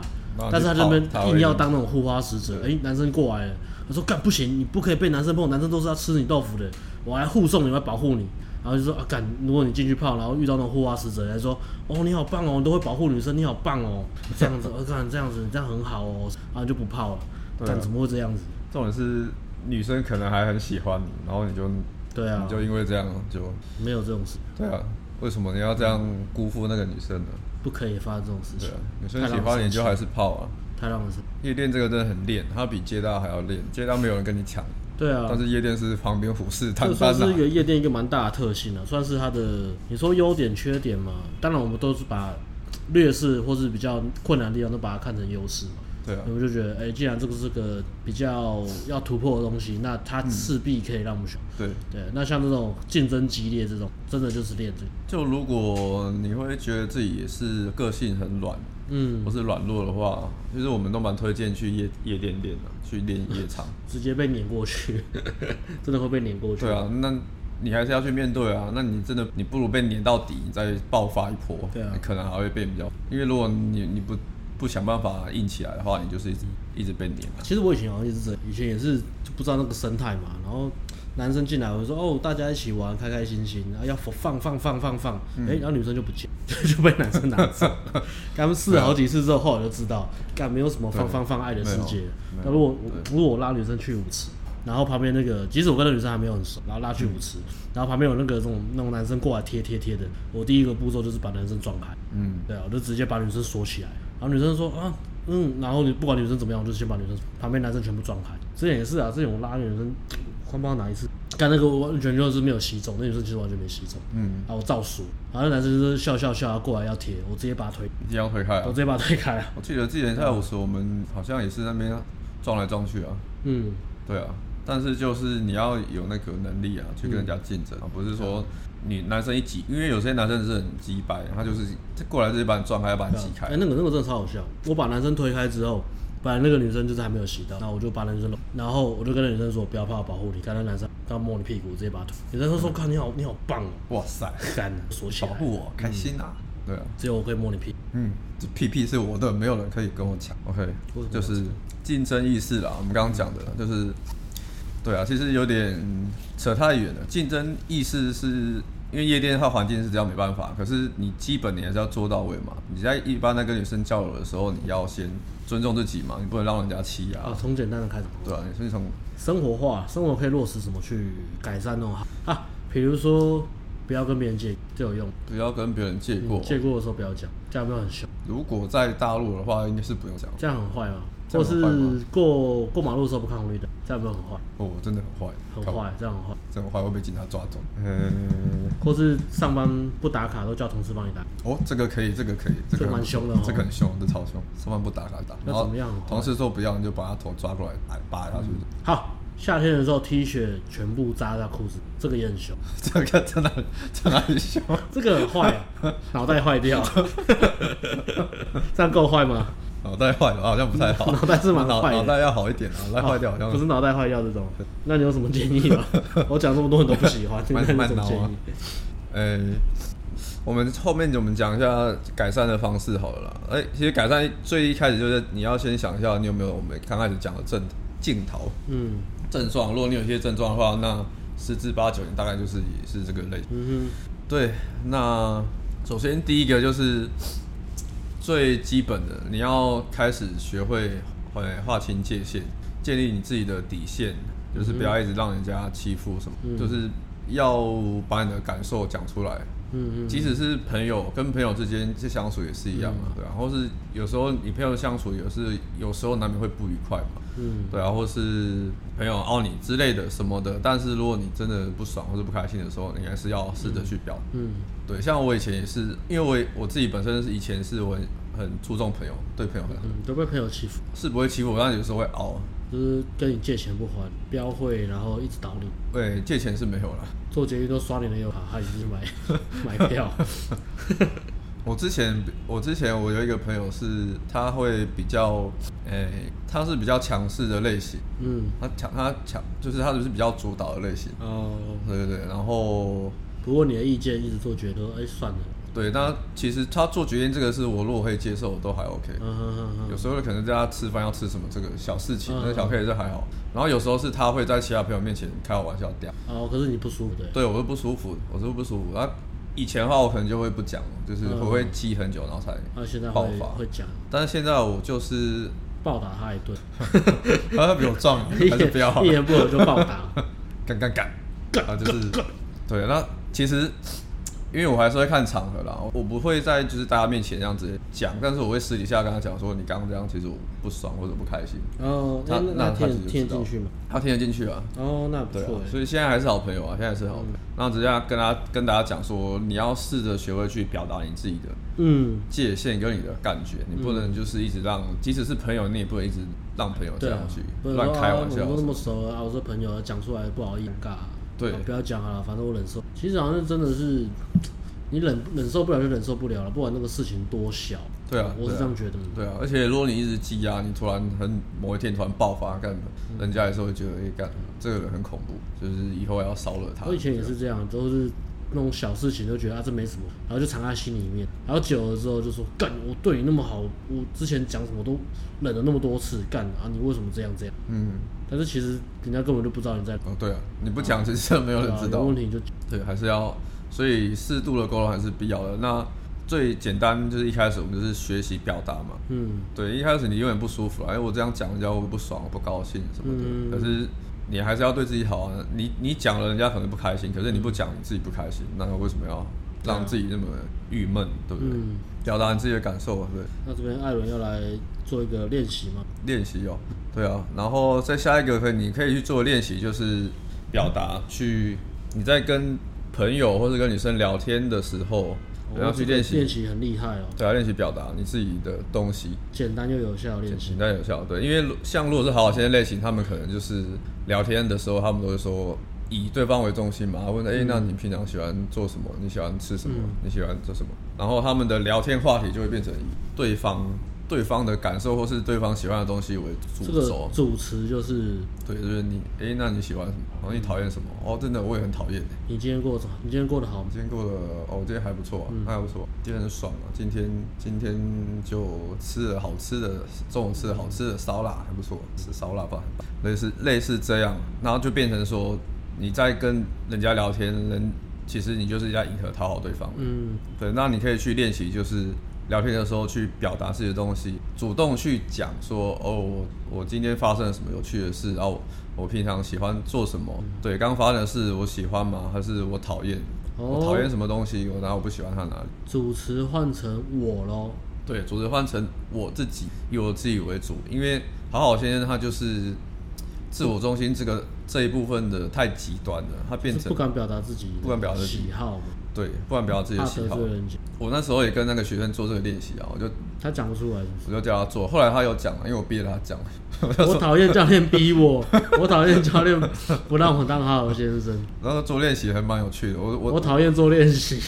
[0.49, 3.53] 但是他这边硬要当那种护花使者，哎、欸，男生过来了，
[3.85, 6.71] 他说干不行，你不可以被男生碰，男生都是要吃你豆腐的，
[7.03, 8.25] 我来护送你，我来保护你。
[8.63, 9.23] 然后就说啊，干！
[9.45, 14.05] 如果你进去泡，然后遇到那种护花使者，来说，哦，你好棒哦，你都会保护女生，你好棒哦，
[14.37, 17.19] 这样子， 我看这样子，你这样很好哦，然后就不泡了。
[17.59, 18.41] 干、啊、怎么会这样子？
[18.71, 19.27] 重点是
[19.67, 21.69] 女生可能还很喜欢你，然后你就
[22.15, 23.41] 对啊，你就因为这样就
[23.83, 24.39] 没有这种事。
[24.57, 24.81] 对啊，
[25.19, 26.01] 为什么你要这样
[26.33, 27.27] 辜负那个女生呢？
[27.61, 28.69] 不可以发生这种事情。
[28.69, 30.47] 对啊，女生喜欢你就还是泡啊。
[30.79, 31.21] 太浪费。
[31.43, 34.63] 夜店这个真的很练，它比街道还要练，街道没有人跟你抢。
[34.97, 41.13] 对啊，但是夜店是旁边虎视眈眈，这算是一个夜店一个蛮大的特性啊，算是它的你说优点缺点嘛？
[41.41, 42.33] 当然我们都是把
[42.93, 45.71] 劣势或是比较困难的地方都把它看成优势嘛。
[46.05, 51.39] 对啊，我们就觉得，哎、欸，既然这个是个比较要突破的东西，那它势必可以让我们选。
[51.57, 54.91] 对对，那像这种竞争激烈这种，真的就是练这个。
[55.07, 65.03] 就如果你会觉得自己也是个性很软，嗯，或是软弱的话，其实我们都蛮推荐去夜夜店练的，去练夜场， 直接被碾过去，
[65.83, 66.61] 真的会被碾过去。
[66.61, 67.13] 对啊，那
[67.61, 68.71] 你还是要去面对啊。
[68.73, 72.91] 那你真的你不如被碾到底，再爆发一波，对啊，你可能还会变比较。
[73.09, 74.15] 因为如果你你不。
[74.55, 77.27] 不想办法硬起来的话，你就是一直一直被碾。
[77.43, 80.37] 其实我以前好像也是这样，以前也是就不知道那个生态嘛。
[80.41, 80.71] 然后
[81.17, 86.29] 男生进来，我说哦，大家一起玩，开开心心，然后要放放放放放，哎、嗯欸，然后女生就不见，
[86.67, 87.69] 就被男生拿走。
[88.35, 92.03] 他们试了好几次之后，后来就知道，干没有什么放放放爱的世界。
[92.43, 92.75] 那如果
[93.11, 94.29] 如果我拉女生去舞池，
[94.65, 101.87] 然后旁边那个，即使我跟那女生还没有很熟，然后拉去舞池，嗯、然后旁边有那个这种那种男生过来贴贴贴的，我第一个步骤就是把男生撞开。
[102.13, 103.89] 嗯，对啊，我就直接把女生锁起来。
[104.19, 104.93] 然后女生说啊，
[105.27, 108.29] 嗯，然后你不管女生怎么样，我就先把女生旁边男生全部撞开。
[108.55, 109.91] 之前也是啊，之前我拉女生，
[110.49, 113.99] 不知道哪一次，干那个完全就是没有吸中，那女生其实完全没吸中。
[114.13, 119.45] 嗯，然后我照数，然后那男生就是笑笑笑，过来要贴，我直接把他推，一样推开、啊，我直接把他推开啊。
[119.55, 121.91] 我记得之前在舞池，我们好像也是那边
[122.41, 123.09] 撞来撞去啊。
[123.43, 123.71] 嗯，
[124.07, 124.27] 对啊，
[124.65, 128.43] 但是就是你要有那个能力啊，去跟人家竞争啊，不是说。
[128.85, 131.67] 你男生一挤，因为有些男生是很鸡掰，他就是
[132.09, 133.47] 过来直接把你撞开，要把你挤开。
[133.47, 134.43] 哎、欸，那个那个真的超好笑。
[134.65, 135.81] 我把男生推开之后，
[136.23, 140.41] 本来那个女生就是还没有洗到，然后我就把男生，然后我就跟那女生说，不要怕，我保护你。
[140.41, 142.15] 刚才男生刚摸你屁股，直接把他推。
[142.31, 143.69] 女生说说，看你好，你好棒哦。
[143.89, 145.31] 哇塞，干了，锁起来。
[145.31, 146.33] 保护我，开心啊。
[146.65, 147.77] 嗯、对啊，只有我可以摸你屁股。
[147.91, 150.35] 嗯，这屁屁是我的，没有人可以跟我抢。
[150.45, 150.67] OK，
[151.11, 151.43] 就是
[151.83, 152.71] 竞争意识啦。
[152.79, 153.93] 我们刚刚讲的，就是。
[154.85, 155.81] 对啊，其实有点
[156.37, 157.05] 扯太远了。
[157.07, 158.27] 竞争意识是
[158.91, 160.53] 因为夜店它环境是这样，没办法。
[160.57, 162.51] 可是你基本你还是要做到位嘛。
[162.75, 165.09] 你在一般在跟女生交流的时候，你要先
[165.45, 167.19] 尊重自己嘛，你不能让人家欺压。
[167.19, 168.05] 啊，从简单的开始。
[168.23, 168.83] 对啊，所以从
[169.17, 171.97] 生活化，生活可以落实什么去改善哦？
[172.25, 173.45] 啊，比如说
[173.93, 175.07] 不要跟别人借就有用。
[175.27, 178.09] 不要跟别人借过，借过的时候不要讲，这样有没有很凶？
[178.27, 180.27] 如果在大陆的话，应该是不用讲。
[180.35, 180.95] 这样很坏吗？
[181.31, 181.61] 或是
[182.11, 184.41] 过过马路的时候不看红绿灯，这样有没有很坏？
[184.57, 187.59] 哦，真的很坏，很坏，这样很坏，这样坏会被警察抓走。
[187.77, 188.11] 嗯，
[188.83, 189.69] 或是上班
[190.01, 191.21] 不打卡都叫同事帮你打。
[191.47, 194.41] 哦，这个可以，这个可以，这个蛮凶的哦，这个很凶，这超凶。
[194.57, 195.87] 上班不打卡打，那怎么样？
[196.07, 198.47] 同事说不要，你就把他头抓过来，挨扒下去。
[198.83, 202.55] 好，夏天的时候 T 恤全部扎在裤子，这个也很凶。
[202.81, 203.51] 这个真的
[203.91, 205.59] 真的很凶， 这个很坏，
[206.13, 206.81] 脑袋坏掉，
[208.73, 209.47] 这样够坏吗？
[209.83, 214.47] 脑袋坏了好像不太好，脑袋是蛮坏的，脑袋要好一点，脑袋坏掉好像不是脑袋坏掉这种。
[214.85, 215.83] 那你有什么建议吗？
[216.29, 218.35] 我讲这么多你都不喜欢，蛮蛮建议。
[219.13, 219.37] 哎，
[220.45, 223.33] 我们后面我们讲一下改善的方式好了啦。
[223.51, 227.61] 哎，其实改善最一开始就是你要先想一下你有没有我们刚开始讲的正
[227.99, 228.99] 镜头，嗯，
[229.33, 229.73] 症状。
[229.73, 231.03] 如果你有一些症状的话，那
[231.37, 233.47] 十之八九你大概就是也是这个类型。
[233.49, 233.89] 嗯哼，
[234.29, 234.51] 对。
[234.85, 235.43] 那
[235.83, 237.09] 首先第一个就是。
[238.25, 240.91] 最基本的，你要开始学会
[241.33, 242.41] 会划清界限，
[242.81, 244.15] 建立你自己的底线，
[244.55, 246.89] 就是不要一直让人家欺负什么，嗯、就是
[247.27, 247.61] 要
[248.07, 249.41] 把你的感受讲出来。
[249.73, 264.21] 嗯嗯，即使是朋友跟朋友之间这相处也是一样嘛，嗯、对啊，或是有时候你朋友相处也是有时候难免会不愉快嘛，嗯，对啊，或是朋友傲你之类的什么的，但是如果你真的不爽或者不开心的时候，你还是要试着去表达。
[264.33, 264.49] 嗯，
[264.87, 272.39] 对，像我以前也是，因为我我自己本身是以前是我很，很注重朋友，对朋友很好，嗯，都被朋友欺负，是不会欺负我，但有时候会熬。
[272.71, 275.67] 就是跟你借钱不还，标会，然后一直倒你。
[275.91, 277.05] 对，借钱是没有了。
[277.29, 278.99] 做捷运都刷你的油卡，他已经买
[279.77, 280.11] 买票。
[281.65, 282.13] 我之前，
[282.47, 285.49] 我之前我有一个朋友是，他会比较，
[285.85, 287.99] 诶、欸，他是比较强势的类型。
[288.19, 288.43] 嗯。
[288.59, 291.11] 他强，他强，就是他就是比较主导的类型。
[291.19, 291.53] 哦。
[291.87, 293.11] 对对对，然后。
[293.45, 295.37] 不过你的意见一直做决定，哎，算了。
[295.73, 299.11] 对，那其实他做决定这个是我如果可以接受都还 OK。
[299.19, 299.89] 嗯嗯嗯。
[299.89, 303.27] 有时候可能在他吃饭要吃什么这个小事情，那小 K 这还好。
[303.53, 306.13] 然后有时候是他会在其他朋友面前开我玩笑掉。
[306.27, 307.27] 哦，可是你不舒服的。
[307.33, 308.95] 对，我是不舒服，我是不舒服。
[308.95, 309.09] 啊，
[309.55, 312.53] 以前的话我可能就会不讲，就是我会记很久，然后才
[313.11, 313.45] 爆发。
[313.57, 313.87] 会讲。
[314.09, 315.49] 但是现在我就是
[315.83, 316.57] 暴打他一顿。
[317.55, 319.03] 他比我壮，还是不要好。
[319.05, 319.99] 一言不合就暴打。
[320.65, 321.07] 干 干干。
[321.67, 322.09] 啊，就是。
[322.67, 323.69] 对，那其实。
[324.53, 331.59] 因为我还是会看场合啦，我不会在就是大家面前这样子讲，但是我会私底下跟他讲说，你刚刚这样其实我不爽或者不开心。
[331.79, 333.65] 哦，那那他听得进去吗？
[333.89, 334.61] 他听得进去啊。
[334.77, 335.59] 哦，那不错。
[335.69, 337.39] 所以现在还是好朋友啊，现在是好朋友。
[337.57, 346.19] 然后直接跟他跟大家讲说，你要试着学会去表达你自己的嗯界限跟你的感觉，你不能就是一直让，即使是朋友，你也不能一直
[346.55, 348.45] 让朋友这样去乱开玩笑。
[348.45, 350.95] 我那么熟啊，我说朋友讲出来不好意思尬。
[351.51, 352.83] 对，不要讲了，反正我忍受。
[352.95, 354.05] 其实好像真的是，
[354.91, 357.79] 你忍忍受不了就忍受不了了，不管那个事情多小。
[358.09, 358.91] 对啊，我是这样觉得。
[359.15, 362.75] 对啊，而且如果你一直积压，你突然很某一天突然爆发干，
[363.17, 364.29] 人家也是会觉得哎干，
[364.59, 366.85] 这个人很恐怖，就是以后要烧了他。
[366.85, 368.07] 我以前也是这样，都是
[368.51, 374.99] 那种小事情都觉得啊这没什么，然后就藏在心里面，然后久了之后就说干，我对你那么好，我之前讲什么都
[375.41, 377.55] 忍了那么多次干啊，你为什么这样这样？
[377.67, 377.93] 嗯。
[378.35, 381.99] 但是其实人家根本就不知道你在哦，对啊，你不讲其实没有人知道。
[381.99, 383.31] 有问题就对，还是要，
[383.69, 385.57] 所以适度的沟通还是必要的。
[385.57, 385.85] 那
[386.25, 393.23] 最简单就是一开始我们就是学习表达嘛，嗯，对，一开始你永远不舒服，哎，我这样讲人家会不爽、不高兴什么的。
[393.23, 393.87] 嗯、可是
[394.31, 399.23] 你还是要对自己好啊，你你讲了人家可能不开心，可是你不讲你自己不开心，那为什么要
[399.63, 400.23] 让自己那么
[400.71, 401.53] 郁闷，对不对？
[401.53, 403.23] 嗯、表达你自己的感受，对。
[403.45, 404.39] 那这边艾伦要来
[404.85, 405.83] 做一个练习吗？
[406.05, 406.57] 练习哦。
[406.93, 410.07] 对啊，然后再下一个可以，你可以去做练习，就是
[410.51, 411.57] 表达，去
[411.95, 412.57] 你在跟
[412.91, 415.15] 朋友或者跟女生聊天的时候，
[415.55, 416.15] 然后去练习。
[416.15, 417.05] 练习很厉害哦。
[417.17, 420.49] 对啊，练习表达你自己的东西，简单又有效练习。
[420.49, 423.63] 简单有效，对，因为像如果是好好先生类型，他们可能就是
[424.05, 425.57] 聊天的时候，他们都会说
[425.93, 428.89] 以对方为中心嘛，问哎，那你平常喜欢做什么？
[429.01, 429.75] 你喜欢吃什么？
[429.77, 430.69] 嗯、你喜欢做什么？
[430.97, 433.65] 然后他们的聊天话题就会变成以对方。
[434.05, 436.23] 对方的感受或是对方喜欢的东西为
[436.59, 439.97] 主轴，主持就是对，就是你，哎，那你喜欢什么？
[440.21, 440.87] 然后你讨厌什么？
[441.03, 442.03] 哦，真的我也很讨厌。
[442.27, 443.69] 你今天过得，你今天过得好吗？
[443.71, 444.11] 今天过得，
[444.49, 446.67] 哦，我今天还不错啊，还不错，今天很爽啊。
[446.73, 447.73] 今天今天
[448.23, 448.45] 就
[448.79, 452.61] 吃了好吃的，中午吃了好吃的烧腊，还不错，吃烧腊吧，
[453.03, 455.35] 类似类似这样，然后就变成说
[455.79, 457.71] 你在跟人家聊天，人
[458.05, 459.71] 其实你就是在迎合讨好对方。
[459.77, 461.87] 嗯，对，那你可以去练习，就是。
[462.29, 468.41] 聊天的时候去表达自己的东西，主动去讲说哦，我今天发生了什么有趣的事，然后
[468.77, 470.23] 我平常喜欢做什么？
[470.41, 472.09] 对，刚发生的事我喜欢吗？
[472.13, 472.97] 还是我讨厌？
[473.37, 475.49] 我讨厌什么东西，我然后我不喜欢它哪里。
[475.69, 477.51] 主持换成我喽。
[477.85, 482.53] 对，主持换成我自己，以我自己为主，因为好好先生他就是
[483.29, 488.63] 自我中心这个这一部分的太极端了，他变成不敢表达自己，不敢表达自己喜好嘛。
[488.93, 490.19] 对，不敢表达自己的喜好。
[490.77, 492.87] 我那时候也跟那个学生做这个练习啊，我就
[493.19, 494.67] 他讲不出来我就叫他做。
[494.67, 496.19] 后来他有讲了，因为我逼着他讲。
[496.77, 498.23] 我讨厌教练逼我，
[498.59, 499.37] 我讨厌教练
[499.89, 501.17] 不让我当好好先生。
[501.41, 504.21] 然后做练习还蛮有趣的，我我我讨厌做练习，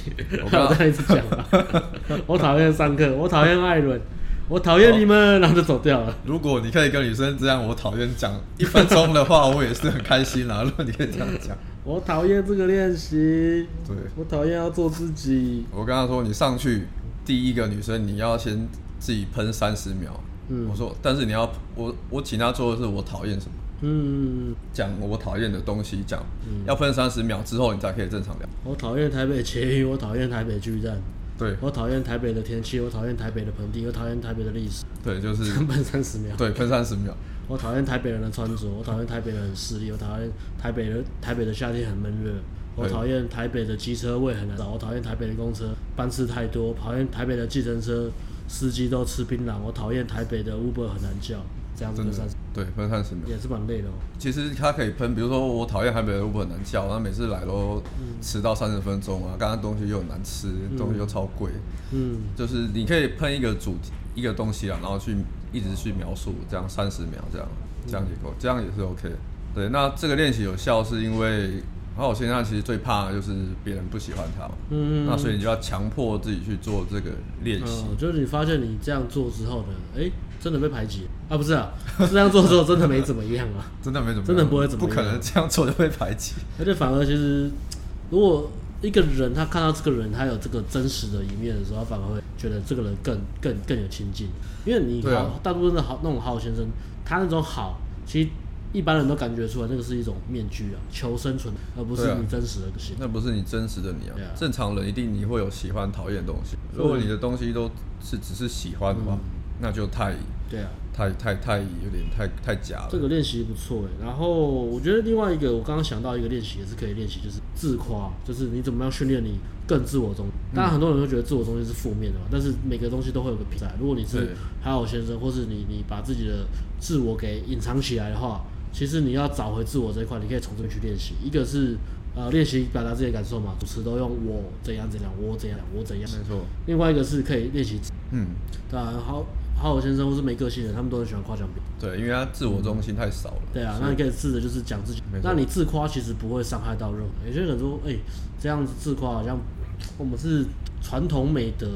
[0.43, 1.84] 我刚才一直讲了。
[2.25, 4.01] 我讨厌上课，我讨厌艾伦，
[4.47, 6.15] 我讨厌你们，然后就走掉了。
[6.23, 10.62] 如果你可以跟女生这样，我讨厌讲一分钟的话，我也是很开心啦。
[10.63, 11.58] 如果你可以这样讲。
[11.84, 13.67] 我讨厌这个练习。
[13.88, 15.65] 对，我讨厌要做自己。
[15.71, 16.88] 我跟他说，你上去
[17.25, 18.67] 第一个女生，你要先
[18.99, 20.19] 自己喷三十秒。
[20.49, 23.51] 嗯，我说，但是你要我我请他做的是我讨厌什么。
[23.81, 28.47] 嗯，讲我讨厌的东西，讲、嗯、要喷三十秒之后，你才可以正常聊。
[28.63, 30.99] 我讨厌台北捷运，我讨厌台北巨蛋。
[31.38, 34.86] 对，我讨厌台北的天气，我讨厌台北的盆地，我讨厌台北的历史。
[35.04, 36.36] 对，就是 喷三十秒。
[36.38, 37.15] 对，喷三十秒。
[37.48, 42.32] 我讨厌台北人的穿着，我讨厌台北人很势利，我讨厌台北的台北的夏天很闷热，
[42.76, 48.10] 我讨厌台北的机车位很难找，我讨厌台北的公车班次太多，讨厌台北的计程车
[48.48, 51.38] 司机都吃槟榔，我讨厌台北的 Uber 很难叫，
[51.75, 52.11] 这样子的
[52.53, 53.93] 对，喷三十秒也是蛮累的哦。
[54.17, 57.81] 其实它可以喷，比如说我讨厌台北的 Uber 很难叫，他每次来都
[58.21, 61.51] 迟到三十分钟啊，刚刚东西又很难吃，东西又超贵，
[61.91, 63.91] 嗯，就是你可以喷一个主题。
[64.15, 65.13] 一个东西啊，然后去
[65.51, 67.45] 一直去描述，这样三十秒，这样
[67.85, 69.11] 这样也够，这样也是 OK。
[69.53, 71.61] 对，那这个练习有效，是因为
[71.95, 74.53] 然后我现在其实最怕的就是别人不喜欢他嘛。
[74.69, 77.11] 嗯，那所以你就要强迫自己去做这个
[77.43, 77.83] 练习。
[77.89, 80.09] 嗯，就是你发现你这样做之后呢，哎，
[80.45, 81.36] 真的被排挤啊？
[81.36, 83.65] 不是啊，这样做之后真的没怎么样啊？
[83.81, 86.34] 真的没怎么样，真的不会怎么样，不可能这样做就被排挤。
[86.60, 87.49] 而且反而其实
[88.12, 88.51] 如果。
[88.81, 94.27] 一个人他看到这个人他有这个真实的一面的时候，他反而会觉得这个人更更更有亲近，
[94.63, 96.67] 因为你好、啊、大部分的好那种好好先生，
[97.03, 98.29] 他那种好，其实
[98.73, 102.97] 一般人都感觉出来，那个是一种面具啊，求生存，而不是你真实的个性、啊。
[102.99, 104.13] 那不是你真实的你啊！
[104.19, 107.71] 啊正常人一定你会有喜欢讨厌的东西，如果你的东西都
[108.03, 109.19] 是只是喜欢的话，嗯、
[109.60, 110.15] 那就太
[110.50, 110.70] 对啊。
[110.96, 112.88] 太太太有点太太假了。
[112.89, 114.32] 这个练习不错哎，然后
[114.63, 119.38] 我觉得另外一个我刚刚想到一个练习也是可以练习，就是自夸，就是你怎么样训练你
[119.68, 120.32] 更自我中心。
[120.56, 123.76] 当然很多人都觉得自我中心是负面的嘛，但是每个东西都会有个比赛。
[123.78, 124.30] 如果你是
[124.62, 126.48] 还好先生，或是你你把自己的
[126.80, 131.15] 自我给隐藏起来的话，其实你要找回自我这一块，你可以从这边去练习。
[131.22, 131.76] 一个是
[132.15, 136.10] 呃练习表达自己的感受嘛，主持都用我怎样怎样，我怎样我怎样。
[136.10, 136.46] 没错。
[136.68, 138.28] 另外一个是可以练习，嗯，
[138.72, 139.26] 对啊，好。
[139.56, 141.98] 好好先生或是没个性的人，他们都很喜欢夸奖别人。
[141.98, 143.41] 对，因为他自我中心太少了。
[143.54, 145.02] 对啊，那你可以试着就是讲自己。
[145.24, 147.34] 那你自夸其实不会伤害到任何人。
[147.34, 147.96] 有些人说，哎，
[148.39, 149.38] 这样子自夸好像
[149.98, 150.46] 我们是
[150.82, 151.68] 传统美德，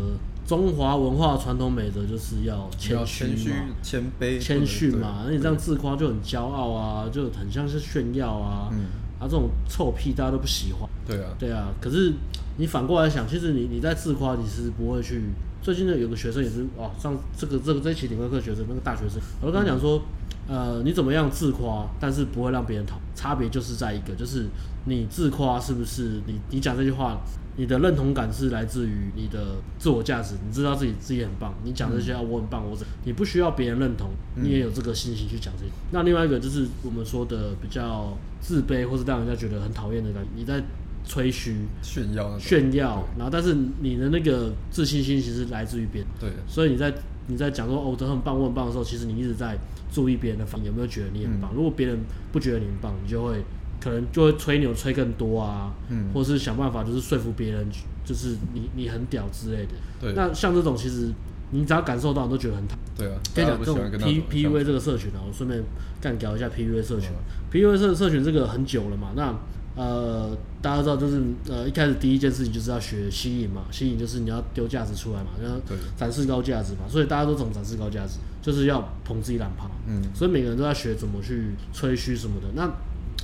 [0.46, 5.24] 中华文化传统美德就是要谦虚嘛，谦卑、谦逊嘛。
[5.26, 8.70] 那你这样自夸就很骄傲啊，就很像是炫耀啊。
[8.72, 8.86] 嗯。
[9.20, 10.90] 啊，这种臭屁大家都不喜欢。
[11.06, 11.32] 对啊。
[11.38, 12.14] 对啊，可是
[12.60, 15.24] 你反过来想，其实你你在自夸，你是不会去。
[15.62, 20.02] 最近呢，有个学生也是哦，上这个这个这一期理科课学生那个大学生，我就跟他讲说，
[20.48, 24.46] 呃，你怎么样自夸，但是不会让别人讨，差别就是在一个，就是
[24.86, 27.22] 你自夸是不是你你讲这句话，
[27.56, 35.72] 你的认同感是来自于你的自我价值，你知道自己自己很棒，你讲这些啊，我很棒，我怎，你不需要别人认同，你也有这个信心去讲这些。
[35.92, 40.62] 那另外一个就是我们说的比较自卑，或是让人家觉得很讨厌的感觉，你在。
[41.10, 46.10] 吹嘘、炫耀、炫耀，然后但是你的那个自信心其实来自于别人。
[46.20, 46.94] 对，所以你在
[47.26, 49.58] 你在讲说哦，我很棒，我很棒的时候，其实你一直在
[49.92, 51.50] 注意别人的反应，有没有觉得你很棒？
[51.52, 51.98] 嗯、如果别人
[52.32, 53.44] 不觉得你很棒，你就会
[53.82, 57.68] 可能就会吹牛吹更多啊，嗯，或是想办法就是说服别人，
[58.06, 59.72] 就是你你很屌之类的。
[60.00, 61.12] 对，那像这种其实
[61.50, 62.78] 你只要感受到，你都觉得很讨。
[62.96, 65.60] 对啊，跟你讲这种 P P U A 这个社群啊，我顺便
[66.00, 67.10] 干掉一下 P U A 社群。
[67.50, 69.36] P U A 社社群这个很久了嘛，那。
[69.80, 75.50] 呃，大家都知道，就是呃，一开始第一件事情就是要学吸引嘛，吸引就是你要丢价值出来嘛，要
[75.96, 82.48] 展示高价值嘛，所以大家都总展示高价值，就是要捧自己懒趴，嗯，所以每个人都在学怎么去吹嘘什么的。
[82.56, 82.70] 那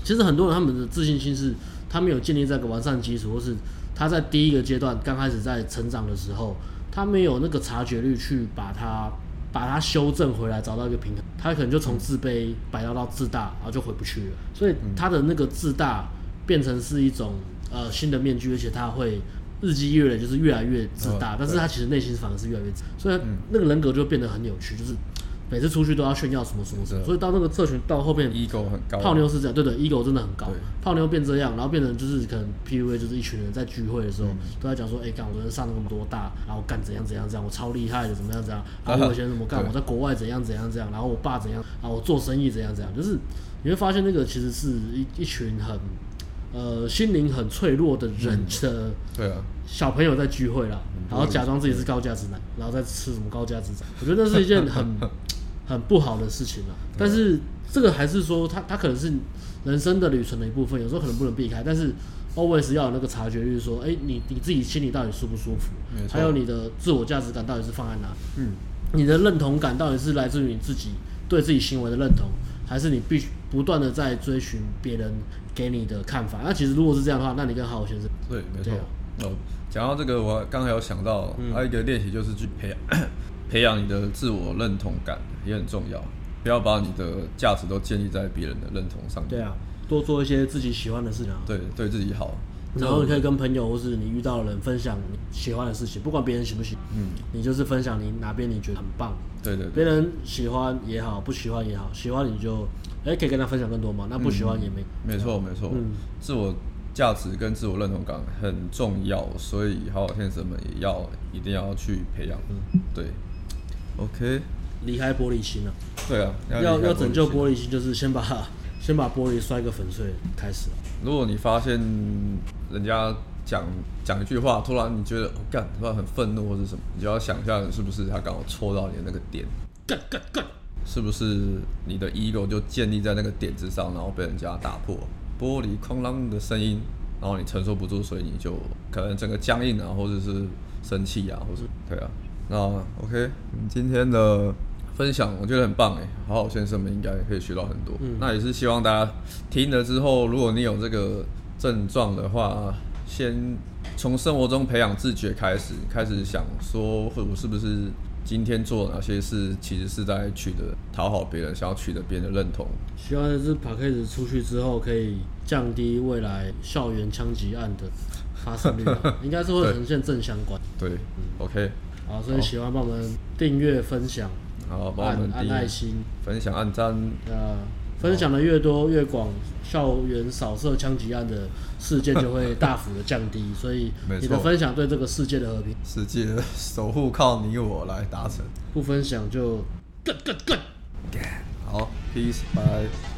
[0.01, 1.53] 其实很多人他们的自信心是
[1.89, 3.53] 他没有建立在一个完善基础，或是
[3.93, 6.55] 他在第一个阶段刚开始在成长的时候，
[6.89, 9.11] 他没有那个察觉率去把它
[9.51, 14.37] 把它修正回来，找到一个平衡，他可能就从自卑摆到到自大，然后就回不去了。
[14.53, 16.07] 所以他的那个自大。
[16.45, 17.33] 变成是一种
[17.71, 19.19] 呃新的面具，而且他会
[19.61, 21.33] 日积月累，就是越来越自大。
[21.33, 23.19] 哦、但是他其实内心反而是越来越自大，所以
[23.51, 24.75] 那个人格就变得很扭曲。
[24.75, 24.93] 就是
[25.47, 30.55] 每次出去都要炫耀什么什么什么，所以到那个社群到后面，ego 很高，泡妞是这样，对对，ego 真的很高，对。
[30.81, 43.15] 泡妞变这样，然后变成就是可能 PUA 就是一群人在聚会的时候、嗯、都在讲说，哎、欸，干我昨天上那么多大，然后干怎样怎样怎样，我超厉害的，怎么样怎样，然后我以前怎么干，我在国外怎样怎样怎样，然后我爸怎样，然后我做生意怎样怎样，就是
[43.63, 45.79] 你会发现那个其实是一一群很。
[46.55, 50.79] 呃，心灵很脆弱的人的，对啊，小朋友在聚会啦，
[51.11, 54.85] 然后假装自己是高价值男，然后在吃什么高价值仔，我觉得那是一件很
[55.67, 56.75] 很不好的事情啦。
[56.97, 57.37] 但是
[57.69, 59.11] 这个还是说，他他可能是
[59.65, 61.61] 人生的旅程的一部分，有时候可能不能避开。
[61.61, 61.93] 但是
[62.35, 65.71] always 要有那个察觉力，说，哎、欸，你你自己心里到底舒不舒服？
[66.09, 68.07] 还有你的自我价值感到底是放在哪？
[68.37, 68.53] 嗯，
[68.93, 70.91] 你的认同感到底是来自于你自己
[71.27, 72.29] 对自己行为的认同，
[72.65, 75.13] 还是你必须不断的在追寻别人？
[75.55, 78.73] 给你的看法，那其实如果是这样的话，那你跟好好先生对，没错。
[79.23, 79.31] 哦，
[79.69, 82.77] 讲到这个，我刚才有想到，还、嗯、有一个练习就是去培养
[83.49, 86.03] 培养你的自我认同感，也很重要。
[86.43, 89.29] 不要把你的价值都建立在别人的认同上面。
[89.29, 89.53] 对啊，
[89.87, 91.31] 多做一些自己喜欢的事情。
[91.47, 92.35] 对，对自己好。
[92.75, 99.13] 然后你可以跟朋友或是你遇到的人分享你喜欢的事情，不管别人喜不喜欢，嗯，你就是分享你哪边你觉得很棒。
[99.43, 99.71] 对对，对。
[99.73, 102.67] 别人喜欢也好，不喜欢也好，喜欢你就。
[103.05, 104.07] 哎，可以跟他分享更多吗？
[104.09, 104.83] 那不喜欢也没。
[105.05, 105.69] 没错，没错。
[105.73, 106.51] 嗯，自我
[106.91, 112.39] 价值跟自我认同感很重要，所以好好先生们也要一定要去培养。
[112.49, 113.05] 嗯，对。
[113.97, 114.41] OK。
[114.85, 115.73] 离开玻璃心了。
[116.07, 118.23] 对啊，要要拯救玻璃心，就是先把
[118.81, 120.69] 先把玻璃摔个粉碎开始。
[121.03, 121.79] 如果你发现
[122.71, 123.15] 人家
[123.45, 123.63] 讲
[124.03, 129.45] 讲一句话，突然你觉得哦干，突然很愤怒或是什么，你就要想一下是不是他刚好戳到你的那个点。
[129.87, 130.43] 干干干。
[130.87, 131.23] 是不是
[131.87, 134.95] 你的 ego 就建立在那个点之上，然后被人家打破，
[135.39, 136.79] 玻璃哐啷的声音，
[137.19, 138.55] 然后你承受不住，所以你就
[138.91, 140.45] 可能整个僵硬啊，或者是
[140.83, 142.07] 生气啊，或者对啊。
[142.49, 142.57] 那
[143.03, 143.31] OK，
[143.67, 144.53] 今天的
[144.93, 147.95] 分享我觉得很棒哎，好好先生们应该可以学到很多。
[147.99, 149.11] 嗯，那也是希望大家
[149.49, 151.25] 听了之后，如果你有这个
[151.57, 152.71] 症状的话，
[153.05, 153.57] 先
[153.95, 157.91] 从生活中培养自觉开始，开始想说，我是不是。
[158.25, 162.65] 今天做哪些事，其实是在取得讨好别人，想要取得别人的认同。
[162.97, 167.83] 希望这支 podcast 出去之后，可以降低未来校园枪击案的
[168.33, 168.83] 发生率，
[169.21, 170.59] 应该是会呈现正相关。
[170.79, 171.69] 对，嗯，OK。
[172.07, 174.27] 好，所以喜欢帮我们订阅、分享，
[174.67, 176.95] 好，帮我们按爱心、分享、按赞。
[177.27, 177.57] 呃
[177.97, 179.29] 分享的越多越广，
[179.63, 181.47] 校园扫射枪击案的
[181.85, 188.43] 事件就会大幅的降低， 所以你的分享对这个世界的和平、世界的守护靠你我来达成。
[188.73, 189.63] 不分享就
[190.03, 190.57] 更更更。
[191.71, 193.14] 好，peace，bye。